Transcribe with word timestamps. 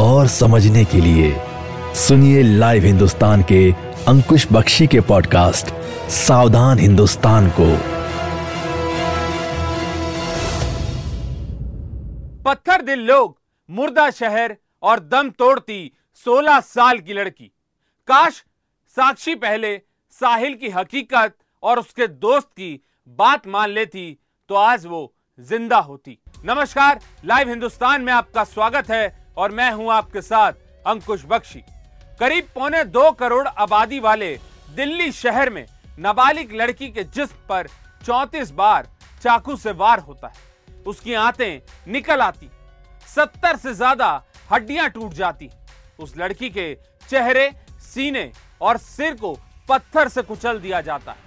और 0.00 0.26
समझने 0.28 0.84
के 0.84 1.00
लिए 1.00 1.34
सुनिए 1.96 2.42
लाइव 2.42 2.84
हिंदुस्तान 2.84 3.42
के 3.42 3.70
अंकुश 4.08 4.46
बख्शी 4.52 4.86
के 4.86 5.00
पॉडकास्ट 5.00 5.72
सावधान 6.10 6.78
हिंदुस्तान 6.78 7.48
को। 7.50 7.66
पत्थर 12.44 12.82
दिल 12.82 13.00
लोग, 13.00 13.36
मुर्दा 13.68 14.10
शहर 14.10 14.56
और 14.82 15.00
दम 15.00 15.30
तोड़ती 15.30 15.92
16 16.14 16.60
साल 16.60 16.98
की 16.98 17.12
लड़की। 17.12 17.50
काश 18.08 18.44
साक्षी 18.94 19.34
पहले 19.34 19.76
साहिल 20.20 20.54
की 20.54 20.70
हकीकत 20.70 21.34
और 21.62 21.78
उसके 21.78 22.06
दोस्त 22.06 22.48
की 22.48 22.80
बात 23.18 23.46
मान 23.46 23.70
लेती 23.70 24.18
तो 24.50 24.54
आज 24.54 24.86
वो 24.86 25.12
ज़िंदा 25.38 25.78
होती। 25.78 26.18
नमस्कार, 26.44 27.00
लाइव 27.24 27.48
हिंदुस्तान 27.48 28.02
में 28.02 28.12
आपका 28.12 28.44
स्वागत 28.44 28.90
है। 28.90 29.25
और 29.36 29.50
मैं 29.52 29.70
हूँ 29.72 29.90
आपके 29.92 30.22
साथ 30.22 30.52
अंकुश 30.86 31.24
बख्शी। 31.24 31.62
करीब 32.20 32.48
पौने 32.54 32.82
दो 32.86 33.10
करोड़ 33.12 33.46
आबादी 33.48 34.00
वाले 34.00 34.32
दिल्ली 34.70 35.10
शहर 35.12 35.50
में 35.50 35.64
नाबालिग 35.98 36.52
लड़की 36.54 36.88
के 36.88 37.04
जिस्म 37.04 37.36
पर 37.48 37.68
34 38.02 38.50
बार 38.52 38.88
चाकू 39.22 39.56
से 39.56 39.72
वार 39.72 40.00
होता 40.00 40.28
है। 40.28 40.82
उसकी 40.84 41.14
आंतें 41.14 41.60
निकल 41.88 42.20
आती, 42.20 42.50
सत्तर 43.08 43.56
से 43.56 43.74
ज़्यादा 43.74 44.22
हड्डियाँ 44.52 44.88
टूट 44.90 45.12
जाती। 45.14 45.50
उस 46.00 46.16
लड़की 46.18 46.50
के 46.50 46.74
चेहरे, 47.08 47.50
सीने 47.82 48.30
और 48.60 48.76
सिर 48.78 49.14
को 49.14 49.32
पत्थर 49.68 50.08
से 50.08 50.22
कुचल 50.22 50.58
दिया 50.60 50.80
जाता 50.80 51.12
है। 51.12 51.24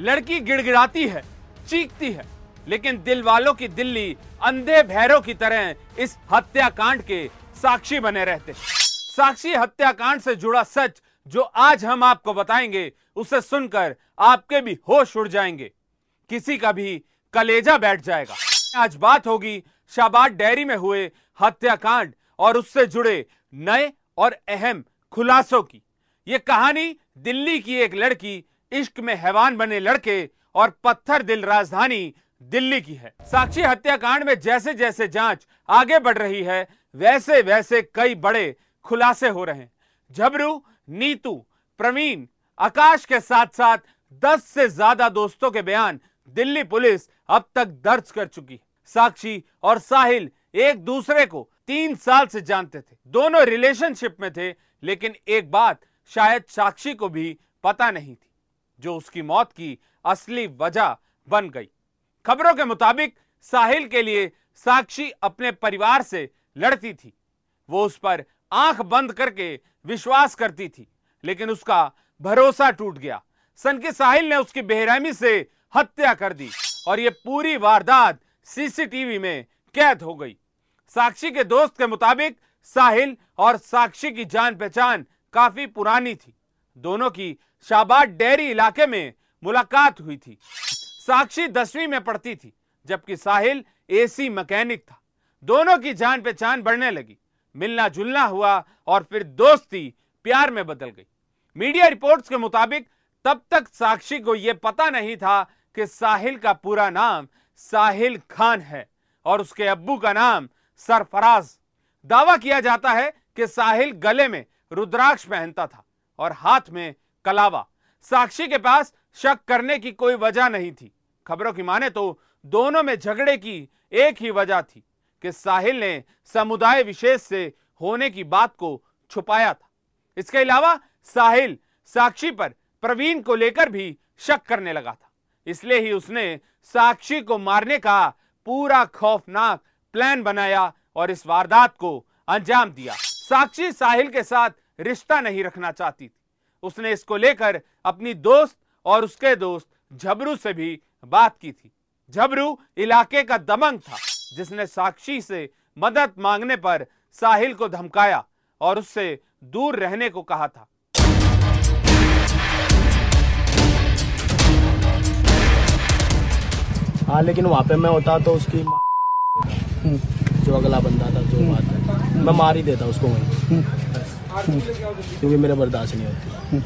लड़की 0.00 0.40
गिड़गिड़ाती 0.40 1.06
है, 1.08 1.22
चीखती 1.68 2.10
है, 2.12 2.24
लेकिन 2.68 3.02
दिल 3.02 3.22
वालों 3.22 3.54
की 3.54 3.68
दिल्ली 3.70 4.16
अंधे 4.42 4.82
भैरों 4.84 5.20
की 5.20 5.34
तरह 5.34 6.02
इस 6.02 6.16
हत्याकांड 6.32 7.02
के 7.02 7.28
साक्षी 7.58 8.00
बने 8.00 8.24
रहते। 8.24 8.52
साक्षी 8.56 9.54
हत्याकांड 9.54 10.20
से 10.20 10.34
जुड़ा 10.34 10.62
सच 10.62 11.00
जो 11.26 11.40
आज 11.40 11.84
हम 11.84 12.04
आपको 12.04 12.34
बताएँगे, 12.34 12.92
उसे 13.16 13.40
सुनकर 13.40 13.96
आपके 14.18 14.60
भी 14.60 14.78
होश 14.88 15.16
उड़ 15.16 15.28
जाएँगे। 15.28 15.70
किसी 16.30 16.58
का 16.58 16.72
भी 16.72 17.02
कलेजा 17.34 17.78
बैठ 17.78 18.00
जाएगा। 18.00 18.34
आज 18.76 18.96
बात 18.96 19.26
होगी 19.26 19.62
शाबाद 19.92 20.32
डेयरी 20.32 20.64
में 20.64 20.76
हुए 20.76 21.10
हत्याकांड 21.40 22.12
और 22.38 22.56
उससे 22.56 22.86
जुड़े 22.86 23.26
नए 23.54 23.92
और 24.18 24.36
अहम 24.48 24.84
खुलासों 25.12 25.62
की। 25.62 25.82
यह 26.28 26.38
कहानी 26.38 26.96
दिल्ली 27.18 27.58
की 27.58 27.74
एक 27.74 27.94
लड़की, 27.94 28.44
इश्क 28.72 29.00
में 29.00 29.14
हैवान 29.16 29.56
बने 29.56 29.80
लड़के 29.80 30.28
और 30.54 30.78
पत्थर 30.84 31.22
दिल 31.22 31.44
राजधानी 31.44 32.14
दिल्ली 32.42 32.80
की 32.80 32.94
है। 32.94 33.14
साक्षी 33.22 33.62
हत्याकांड 33.62 34.24
में 34.24 34.38
जैसे 34.40 34.74
जैसे 34.74 35.08
जाँच 35.08 35.46
आगे 35.68 35.98
बढ़ 35.98 36.18
रही 36.18 36.42
है 36.42 36.66
वैसे 36.94 37.40
वैसे 37.42 37.82
कई 37.94 38.14
बड़े 38.16 38.54
खुलासे 38.86 39.28
हो 39.28 39.44
रहे 39.44 39.58
हैं। 39.58 39.70
झबरू, 40.10 40.62
नीतू, 40.88 41.34
प्रवीण, 41.80 42.26
आकाश 42.58 43.04
के 43.04 43.20
साथ 43.20 43.46
साथ 43.54 43.78
दस 44.22 44.44
से 44.44 44.68
ज़्यादा 44.68 45.08
दोस्तों 45.10 45.50
के 45.50 45.62
बयान 45.62 46.00
दिल्ली 46.34 46.62
पुलिस 46.64 47.08
अब 47.28 47.48
तक 47.54 47.68
दर्ज 47.84 48.10
कर 48.10 48.26
चुकी 48.26 48.60
साक्षी 48.90 49.42
और 49.62 49.78
साहिल 49.78 50.30
एक 50.56 50.84
दूसरे 50.84 51.26
को 51.26 51.48
तीन 51.66 51.94
साल 51.96 52.26
से 52.26 52.40
जानते 52.40 52.80
थे। 52.80 52.96
दोनों 53.06 53.44
रिलेशनशिप 53.44 54.16
में 54.20 54.30
थे, 54.32 54.48
लेकिन 54.82 55.14
एक 55.28 55.50
बात 55.50 55.80
शायद 56.10 56.44
साक्षी 56.48 56.94
को 56.94 57.08
भी 57.08 57.38
पता 57.64 57.90
नहीं 57.90 58.14
थी, 58.14 58.30
जो 58.82 58.96
उसकी 58.96 59.22
मौत 59.22 59.52
की 59.52 59.78
असली 60.04 60.46
वजह 60.56 60.96
बन 61.28 61.50
गई। 61.50 61.68
खबरों 62.26 62.54
के 62.54 62.64
मुताबिक 62.64 63.14
साहिल 63.46 63.86
के 63.88 64.02
लिए 64.02 64.30
साक्षी 64.66 65.10
अपने 65.22 65.52
परिवार 65.52 66.02
से 66.02 66.30
लड़ती 66.56 66.92
थी। 66.94 67.12
वो 67.68 67.84
उस 67.84 67.96
पर 67.96 68.24
आँख 68.52 68.80
बंद 68.82 69.12
करके 69.12 69.54
विश्वास 69.86 70.34
करती 70.34 70.68
थी, 70.68 70.86
लेकिन 71.24 71.50
उसका 71.50 71.90
भरोसा 72.20 72.70
टूट 72.70 72.98
गया। 72.98 73.22
सन 73.58 73.78
के 73.78 73.92
साहिल 73.92 74.28
ने 74.28 74.36
उसकी 74.36 74.62
बेरहमी 74.62 75.12
से 75.12 75.38
हत्या 75.74 76.12
कर 76.14 76.32
दी 76.32 76.50
और 76.88 77.00
ये 77.00 77.10
पूरी 77.24 77.56
वारदात 77.56 78.20
सीसीटीवी 78.46 79.18
में 79.18 79.46
कैद 79.74 80.02
हो 80.02 80.14
गई। 80.14 80.36
साक्षी 80.92 81.30
के 81.30 81.44
दोस्त 81.44 81.76
के 81.78 81.86
मुताबिक 81.86 82.36
साहिल 82.68 83.16
और 83.38 83.56
साक्षी 83.56 84.10
की 84.10 84.24
जान 84.24 84.54
पहचान 84.54 85.06
काफ़ी 85.34 85.66
पुरानी 85.66 86.14
थी। 86.14 86.34
दोनों 86.76 87.10
की 87.10 87.36
शाबाद 87.66 88.08
डेयरी 88.08 88.50
इलाके 88.50 88.86
में 88.86 89.12
मुलाकात 89.42 90.00
हुई 90.00 90.16
थी। 90.16 90.38
साक्षी 90.42 91.46
दसवीं 91.48 91.86
में 91.86 92.00
पढ़ती 92.04 92.34
थी, 92.36 92.52
जबकि 92.86 93.16
साहिल 93.16 93.64
एसी 93.90 94.28
मैकेनिक 94.28 94.82
था। 94.82 95.00
दोनों 95.44 95.76
की 95.78 95.94
जान 95.94 96.20
पहचान 96.20 96.62
बढ़ने 96.62 96.90
लगी। 96.90 97.18
मिलना 97.54 97.88
जुलना 97.88 98.22
हुआ 98.22 98.64
और 98.86 99.02
फिर 99.02 99.22
दोस्ती 99.22 99.94
प्यार 100.24 100.50
में 100.50 100.66
बदल 100.66 100.88
गई। 100.88 101.06
मीडिया 101.56 101.86
रिपोर्ट्स 101.86 102.28
के 102.28 102.36
मुताबिक 102.36 102.88
तब 103.24 103.40
तक 103.50 103.68
साक्षी 103.68 104.18
को 104.18 104.34
यह 104.34 104.54
पता 104.54 104.88
नहीं 104.90 105.16
था 105.16 105.42
कि 105.76 105.86
साहिल 105.86 106.36
का 106.36 106.52
पूरा 106.52 106.88
नाम 106.90 107.28
साहिल 107.60 108.20
खान 108.30 108.60
है 108.60 108.88
और 109.26 109.40
उसके 109.40 109.66
अब्बू 109.66 109.96
का 109.96 110.12
नाम 110.12 110.48
सरफराज। 110.80 111.50
दावा 112.04 112.36
किया 112.36 112.60
जाता 112.60 112.90
है 112.90 113.10
कि 113.36 113.46
साहिल 113.46 113.90
गले 114.00 114.28
में 114.28 114.44
रुद्राक्ष 114.72 115.24
पहनता 115.24 115.66
था 115.66 115.84
और 116.18 116.32
हाथ 116.32 116.70
में 116.70 116.94
कलावा। 117.24 117.66
साक्षी 118.04 118.46
के 118.48 118.58
पास 118.58 118.92
शक 119.16 119.38
करने 119.48 119.78
की 119.78 119.92
कोई 119.92 120.14
वजह 120.14 120.48
नहीं 120.48 120.72
थी। 120.72 120.92
खबरों 121.26 121.52
की 121.52 121.62
माने 121.62 121.90
तो 121.90 122.20
दोनों 122.44 122.82
में 122.82 122.98
झगड़े 122.98 123.36
की 123.36 123.56
एक 123.92 124.22
ही 124.22 124.30
वजह 124.30 124.62
थी। 124.62 124.82
कि 125.22 125.32
साहिल 125.32 125.80
ने 125.80 126.04
समुदाय 126.34 126.82
विशेष 126.82 127.20
से 127.20 127.52
होने 127.80 128.10
की 128.10 128.24
बात 128.24 128.54
को 128.56 128.82
छुपाया 129.10 129.52
था। 129.54 129.68
इसके 130.16 130.38
अलावा 130.38 130.74
साहिल 131.04 131.58
साक्षी 131.88 132.30
पर 132.30 132.54
प्रवीण 132.82 133.20
को 133.20 133.34
लेकर 133.34 133.68
भी 133.68 133.96
शक 134.18 134.42
करने 134.42 134.72
लगा 134.72 134.92
था। 134.92 135.10
इसलिए 135.46 135.78
ही 135.80 135.92
उसने 135.92 136.40
साक्षी 136.62 137.20
को 137.20 137.38
मारने 137.38 137.78
का 137.78 138.08
पूरा 138.46 138.84
खौफनाक 138.84 139.62
प्लान 139.94 140.22
बनाया 140.22 140.72
और 140.96 141.10
इस 141.10 141.26
वारदात 141.26 141.76
को 141.76 142.06
अंजाम 142.28 142.70
दिया। 142.70 142.94
साक्षी 142.94 143.72
साहिल 143.72 144.08
के 144.08 144.22
साथ 144.22 144.50
रिश्ता 144.80 145.20
नहीं 145.20 145.44
रखना 145.44 145.70
चाहती 145.70 146.08
थी। 146.08 146.14
उसने 146.62 146.92
इसको 146.92 147.16
लेकर 147.16 147.60
अपनी 147.84 148.14
दोस्त 148.14 148.56
और 148.86 149.04
उसके 149.04 149.34
दोस्त 149.36 149.68
झबरू 149.92 150.36
से 150.36 150.52
भी 150.52 150.80
बात 151.04 151.36
की 151.38 151.52
थी। 151.52 151.72
झबरू 152.10 152.58
इलाके 152.76 153.22
का 153.22 153.38
दमंग 153.38 153.80
था। 153.80 153.96
जिसने 154.32 154.66
साक्षी 154.66 155.20
से 155.20 155.48
मदद 155.76 156.12
मांगने 156.18 156.56
पर 156.56 156.86
साहिल 157.20 157.54
को 157.54 157.68
धमकाया 157.68 158.24
और 158.60 158.78
उससे 158.78 159.18
दूर 159.44 159.76
रहने 159.76 160.08
को 160.08 160.22
कहा 160.22 160.48
था। 160.48 160.66
हाँ 167.08 167.22
लेकिन 167.22 167.46
वहाँ 167.46 167.62
पे 167.62 167.76
मैं 167.76 167.90
होता 167.90 168.18
तो 168.18 168.32
उसकी 168.32 168.58
जो 170.44 170.54
अगला 170.54 170.78
बंदा 170.80 171.06
था 171.06 171.22
जो 171.22 171.38
बात 171.52 171.62
है 171.62 172.24
मैं 172.24 172.32
मार 172.32 172.56
ही 172.56 172.62
देता 172.62 172.86
उसको 172.86 173.06
वहीं। 173.06 173.62
क्योंकि 175.20 175.36
मेरे 175.36 175.54
बर्दाश्त 175.54 175.94
नहीं 175.94 176.06
होती। 176.06 176.60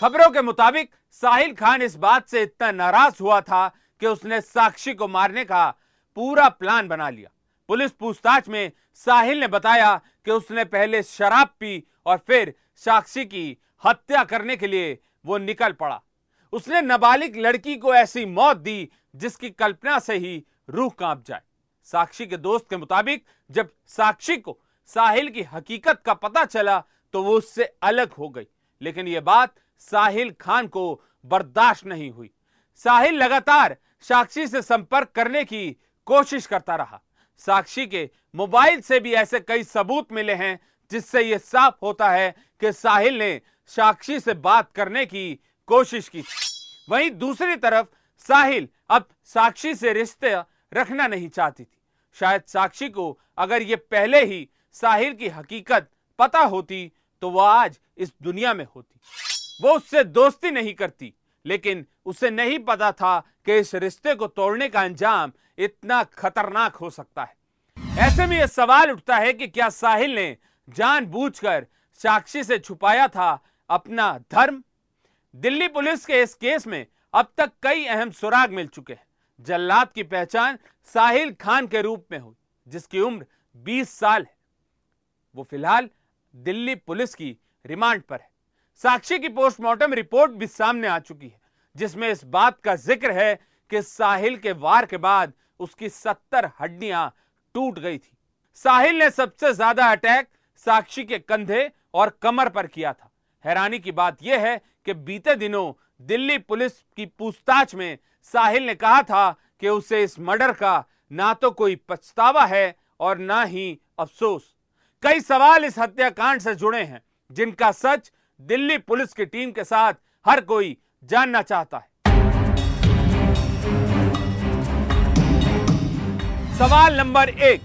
खबरों 0.00 0.30
के 0.30 0.42
मुताबिक 0.42 0.90
साहिल 1.22 1.52
खान 1.54 1.82
इस 1.82 1.96
बात 1.96 2.28
से 2.28 2.42
इतना 2.42 2.70
नाराज़ 2.72 3.22
हुआ 3.22 3.40
था 3.40 3.66
कि 4.02 4.06
उसने 4.06 4.40
साक्षी 4.40 4.94
को 4.94 5.08
मारने 5.08 5.44
का 5.44 5.74
पूरा 6.18 6.48
प्लान 6.48 6.88
बना 6.88 7.08
लिया। 7.10 7.30
पुलिस 7.68 7.90
पूछताछ 7.92 8.48
में 8.48 8.72
साहिल 8.94 9.40
ने 9.40 9.48
बताया 9.48 9.94
कि 10.24 10.30
उसने 10.30 10.64
पहले 10.64 11.02
शराब 11.02 11.48
पी 11.60 11.82
और 12.06 12.18
फिर 12.18 12.54
साक्षी 12.76 13.24
की 13.24 13.58
हत्या 13.84 14.24
करने 14.24 14.56
के 14.56 14.66
लिए 14.66 14.98
वो 15.26 15.38
निकल 15.38 15.72
पड़ा। 15.72 16.00
उसने 16.52 16.80
नाबालिग 16.80 17.36
लड़की 17.36 17.76
को 17.76 17.94
ऐसी 17.94 18.24
मौत 18.26 18.56
दी 18.56 18.90
जिसकी 19.16 19.50
कल्पना 19.50 19.98
से 19.98 20.16
ही 20.16 20.44
रूह 20.70 20.90
काँप 20.98 21.24
जाए। 21.26 21.42
साक्षी 21.86 22.26
के 22.26 22.36
दोस्त 22.36 22.68
के 22.70 22.76
मुताबिक 22.76 23.24
जब 23.50 23.70
साक्षी 23.86 24.36
को 24.36 24.58
साहिल 24.90 25.28
की 25.28 25.42
हकीकत 25.42 26.02
का 26.06 26.14
पता 26.14 26.44
चला 26.44 26.82
तो 27.14 27.22
वो 27.22 27.36
उससे 27.38 27.64
अलग 27.82 28.12
हो 28.12 28.28
गई। 28.28 28.46
लेकिन 28.80 29.08
यह 29.08 29.20
बात 29.20 29.54
साहिल 29.82 30.34
खान 30.40 30.66
को 30.66 31.02
बर्दाश्त 31.24 31.86
नहीं 31.86 32.10
हुई। 32.10 32.30
साहिल 32.80 33.14
लगातार 33.14 33.76
साक्षी 34.00 34.46
से 34.46 34.62
संपर्क 34.62 35.08
करने 35.08 35.44
की 35.44 35.76
कोशिश 36.08 36.46
करता 36.46 36.76
रहा। 36.76 37.00
साक्षी 37.40 37.86
के 37.86 38.08
मोबाइल 38.34 38.80
से 38.80 39.00
भी 39.00 39.12
ऐसे 39.14 39.40
कई 39.40 39.62
सबूत 39.64 40.12
मिले 40.12 40.34
हैं, 40.34 40.58
जिससे 40.90 41.22
यह 41.22 41.38
साफ़ 41.38 41.74
होता 41.82 42.10
है 42.10 42.30
कि 42.60 42.72
साहिल 42.72 43.18
ने 43.18 43.40
साक्षी 43.70 44.18
से 44.20 44.34
बात 44.34 44.72
करने 44.72 45.04
की 45.06 45.40
कोशिश 45.68 46.08
की 46.08 46.22
वहीं 46.88 47.10
दूसरी 47.10 47.56
तरफ़, 47.56 47.86
साहिल 48.18 48.68
अब 48.90 49.08
साक्षी 49.24 49.74
से 49.74 49.92
रिश्ते 49.92 50.34
रखना 50.72 51.06
नहीं 51.06 51.28
चाहती 51.28 51.64
थी। 51.64 51.78
शायद 52.16 52.42
साक्षी 52.48 52.88
को 52.88 53.18
अगर 53.38 53.62
ये 53.62 53.76
पहले 53.76 54.24
ही 54.24 54.48
साहिल 54.72 55.14
की 55.14 55.28
हकीकत 55.28 55.90
पता 56.18 56.40
होती 56.46 56.80
तो 57.22 57.30
वह 57.30 57.48
आज 57.48 57.78
इस 57.98 58.12
दुनिया 58.22 58.54
में 58.54 58.66
होती। 58.66 59.00
वो 59.62 59.76
उससे 59.76 60.04
दोस्ती 60.04 60.50
नहीं 60.50 60.74
करती। 60.74 61.12
लेकिन 61.46 61.86
उसे 62.06 62.30
नहीं 62.30 62.58
पता 62.58 62.92
था 62.92 63.20
कि 63.44 63.58
इस 63.58 63.74
रिश्ते 63.74 64.14
को 64.14 64.26
तोड़ने 64.26 64.68
का 64.68 64.80
अंजाम 64.80 65.32
इतना 65.58 66.04
खतरनाक 66.04 66.76
हो 66.76 66.90
सकता 66.90 67.24
है। 67.24 67.36
ऐसे 67.98 68.26
में 68.26 68.36
यह 68.36 68.46
सवाल 68.46 68.90
उठता 68.90 69.16
है 69.16 69.32
कि 69.32 69.48
क्या 69.48 69.68
साहिल 69.68 70.14
ने 70.14 70.36
जानबूझकर 70.68 71.66
साक्षी 71.94 72.44
से 72.44 72.58
छुपाया 72.58 73.08
था 73.08 73.44
अपना 73.70 74.18
धर्म? 74.18 74.62
दिल्ली 75.34 75.68
पुलिस 75.68 76.06
के 76.06 76.22
इस 76.22 76.34
केस 76.34 76.66
में 76.66 76.86
अब 77.14 77.32
तक 77.36 77.52
कई 77.62 77.84
अहम 77.84 78.10
सुराग 78.10 78.50
मिल 78.50 78.66
चुके 78.66 78.92
हैं। 78.92 79.06
जल्लाद 79.40 79.92
की 79.92 80.02
पहचान 80.02 80.58
साहिल 80.84 81.32
खान 81.32 81.66
के 81.66 81.82
रूप 81.82 82.06
में 82.12 82.18
हुई, 82.18 82.34
जिसकी 82.68 83.00
उम्र 83.00 83.26
20 83.56 83.90
साल 83.90 84.22
है। 84.22 84.36
वो 85.36 85.42
फ़िलहाल 85.42 85.90
दिल्ली 86.36 86.74
पुलिस 86.74 87.14
की 87.14 87.38
रिमांड 87.66 88.02
पर 88.02 88.20
है। 88.20 88.30
साक्षी 88.80 89.18
की 89.18 89.28
पोस्टमार्टम 89.30 89.92
रिपोर्ट 89.94 90.32
भी 90.32 90.46
सामने 90.46 90.88
आ 90.88 90.98
चुकी 91.00 91.26
है, 91.26 91.40
जिसमें 91.76 92.08
इस 92.08 92.24
बात 92.26 92.60
का 92.60 92.74
ज़िक्र 92.76 93.10
है 93.12 93.34
कि 93.70 93.80
साहिल 93.82 94.36
के 94.36 94.52
वार 94.54 94.86
के 94.86 94.96
बाद 94.96 95.32
उसकी 95.60 95.88
सत्तर 95.88 96.50
हड्डियाँ 96.60 97.08
टूट 97.54 97.78
गई 97.78 97.96
थी। 97.98 98.16
साहिल 98.56 98.98
ने 98.98 99.08
सबसे 99.10 99.52
ज़्यादा 99.52 99.90
अटैक 99.92 100.28
साक्षी 100.60 101.04
के 101.04 101.18
कंधे 101.18 101.70
और 101.94 102.18
कमर 102.22 102.48
पर 102.48 102.66
किया 102.66 102.92
था। 102.92 103.10
हैरानी 103.44 103.78
की 103.78 103.92
बात 103.92 104.22
यह 104.22 104.46
है 104.46 104.56
कि 104.86 104.94
बीते 104.94 105.34
दिनों 105.36 105.72
दिल्ली 106.02 106.36
पुलिस 106.40 106.72
की 106.96 107.06
पूछताछ 107.08 107.74
में 107.74 107.98
साहिल 108.34 108.66
ने 108.66 108.74
कहा 108.74 109.02
था 109.02 109.30
कि 109.60 109.68
उसे 109.68 110.02
इस 110.02 110.18
मर्डर 110.20 110.52
का 110.52 110.84
ना 111.12 111.32
तो 111.34 111.50
कोई 111.52 111.76
पछतावा 111.88 112.44
है 112.46 112.76
और 113.00 113.18
ना 113.20 113.42
ही 113.44 113.66
अफसोस। 113.98 114.54
कई 115.02 115.20
सवाल 115.22 115.64
इस 115.64 115.78
हत्याकांड 115.78 116.40
से 116.40 116.54
जुड़े 116.54 116.82
हैं, 116.82 117.02
जिनका 117.30 117.72
सच 117.72 118.10
दिल्ली 118.40 118.76
पुलिस 118.78 119.12
की 119.12 119.24
टीम 119.24 119.50
के 119.50 119.62
साथ 119.64 119.92
हर 120.26 120.40
कोई 120.40 120.76
जानना 121.04 121.40
चाहता 121.42 121.76
है। 121.76 121.86
सवाल 126.58 126.96
नंबर 126.96 127.28
एक, 127.28 127.60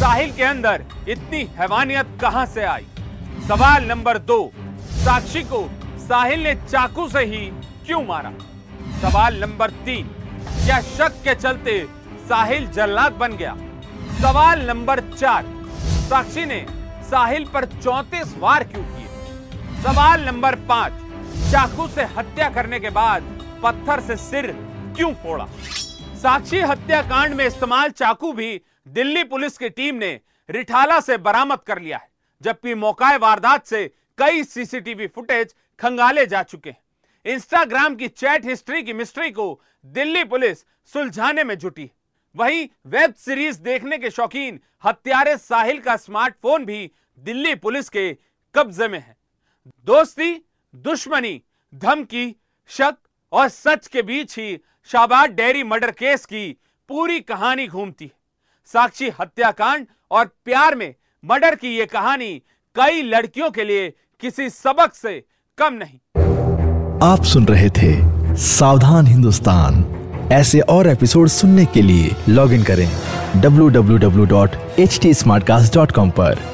साहिल 0.00 0.32
के 0.32 0.42
अंदर 0.42 0.84
इतनी 1.08 1.42
हैवानियत 1.58 2.16
कहाँ 2.20 2.46
से 2.46 2.64
आई? 2.64 2.86
सवाल 3.48 3.84
नंबर 3.84 4.18
दो, 4.18 4.50
साक्षी 5.04 5.42
को 5.42 5.62
साहिल 5.98 6.42
ने 6.42 6.54
चाकू 6.54 7.08
से 7.08 7.24
ही 7.24 7.46
क्यों 7.86 8.02
मारा? 8.04 8.32
सवाल 9.02 9.40
नंबर 9.40 9.70
तीन, 9.84 10.08
क्या 10.64 10.80
शक 10.80 11.22
के 11.24 11.34
चलते 11.34 11.80
साहिल 12.28 12.66
जल्लाद 12.70 13.12
बन 13.12 13.36
गया? 13.36 13.56
सवाल 14.22 14.66
नंबर 14.66 15.00
चार, 15.10 15.44
साक्षी 16.08 16.44
ने 16.46 16.66
साहिल 17.10 17.44
पर 17.44 17.64
चौतीस 17.74 18.34
वार 18.38 18.64
क्यों 18.64 18.82
किए 18.84 19.03
सवाल 19.84 20.22
नंबर 20.24 20.54
पाँच, 20.66 20.92
चाकू 21.52 21.86
से 21.86 22.02
हत्या 22.10 22.48
करने 22.50 22.78
के 22.80 22.90
बाद 22.90 23.22
पत्थर 23.62 24.00
से 24.00 24.16
सिर 24.16 24.46
क्यों 24.96 25.12
फोड़ा? 25.14 25.46
साक्षी 26.18 26.60
हत्याकांड 26.60 27.34
में 27.34 27.44
इस्तेमाल 27.46 27.90
चाकू 27.90 28.32
भी 28.32 28.60
दिल्ली 28.88 29.24
पुलिस 29.24 29.58
की 29.58 29.68
टीम 29.70 29.94
ने 29.94 30.08
रिठाला 30.48 30.98
से 31.00 31.16
बरामद 31.18 31.60
कर 31.60 31.80
लिया 31.80 31.96
है, 31.98 32.08
जबकि 32.40 32.74
मौकाए 32.74 33.18
वारदात 33.18 33.66
से 33.66 33.86
कई 34.18 34.44
सीसीटीवी 34.44 35.06
फुटेज 35.06 35.54
खंगाले 35.80 36.24
जा 36.26 36.42
चुके 36.44 36.70
हैं। 36.70 37.34
इंस्टाग्राम 37.34 37.94
की 37.94 38.08
चैट 38.10 38.46
हिस्ट्री 38.46 38.82
की 38.82 38.92
मिस्ट्री 38.92 39.30
को 39.30 39.60
दिल्ली 39.88 40.22
पुलिस 40.26 40.64
सुलझाने 40.92 41.44
में 41.44 41.56
जुटी 41.58 41.90
वहीं 42.34 42.66
वेब 42.86 43.14
सीरीज़ 43.16 43.60
देखने 43.60 43.98
के 43.98 44.10
शौकीन 44.10 44.58
हत्यारे 44.84 45.36
साहिल 45.38 45.80
का 45.80 45.96
स्मार्टफ़ोन 45.98 46.64
भी 46.64 46.90
दिल्ली 47.18 47.54
पुलिस 47.56 47.88
के 47.88 48.12
कब्जे 48.54 48.88
में 48.88 48.98
है। 48.98 49.16
दोस्ती, 49.68 50.44
दुश्मनी, 50.76 51.42
धमकी, 51.74 52.36
शक 52.68 52.94
और 53.32 53.48
सच 53.48 53.86
के 53.86 54.02
बीच 54.02 54.38
ही 54.38 54.58
शाबाद 54.84 55.30
डेयरी 55.30 55.62
मर्डर 55.62 55.90
केस 55.90 56.24
की 56.24 56.56
पूरी 56.88 57.20
कहानी 57.20 57.66
घूमती 57.66 58.04
है। 58.04 58.12
साक्षी 58.66 59.10
हत्याकांड 59.20 59.86
और 60.10 60.30
प्यार 60.44 60.74
में 60.74 60.94
मर्डर 61.24 61.54
की 61.54 61.78
यह 61.78 61.84
कहानी 61.84 62.42
कई 62.74 63.02
लड़कियों 63.02 63.50
के 63.50 63.64
लिए 63.64 63.94
किसी 64.20 64.50
सबक 64.50 64.94
से 64.94 65.24
कम 65.58 65.74
नहीं। 65.74 65.98
आप 67.02 67.24
सुन 67.24 67.46
रहे 67.46 67.70
थे 67.70 68.14
सावधान 68.36 69.06
हिंदुस्तान। 69.06 69.94
ऐसे 70.32 70.60
और 70.60 70.88
एपिसोड 70.88 71.28
सुनने 71.28 71.66
के 71.66 71.82
लिए 71.82 72.16
लॉग 72.28 72.52
इन 72.52 72.62
करें 72.62 72.90
www.htsmartcast.com 73.40 76.10
पर। 76.10 76.53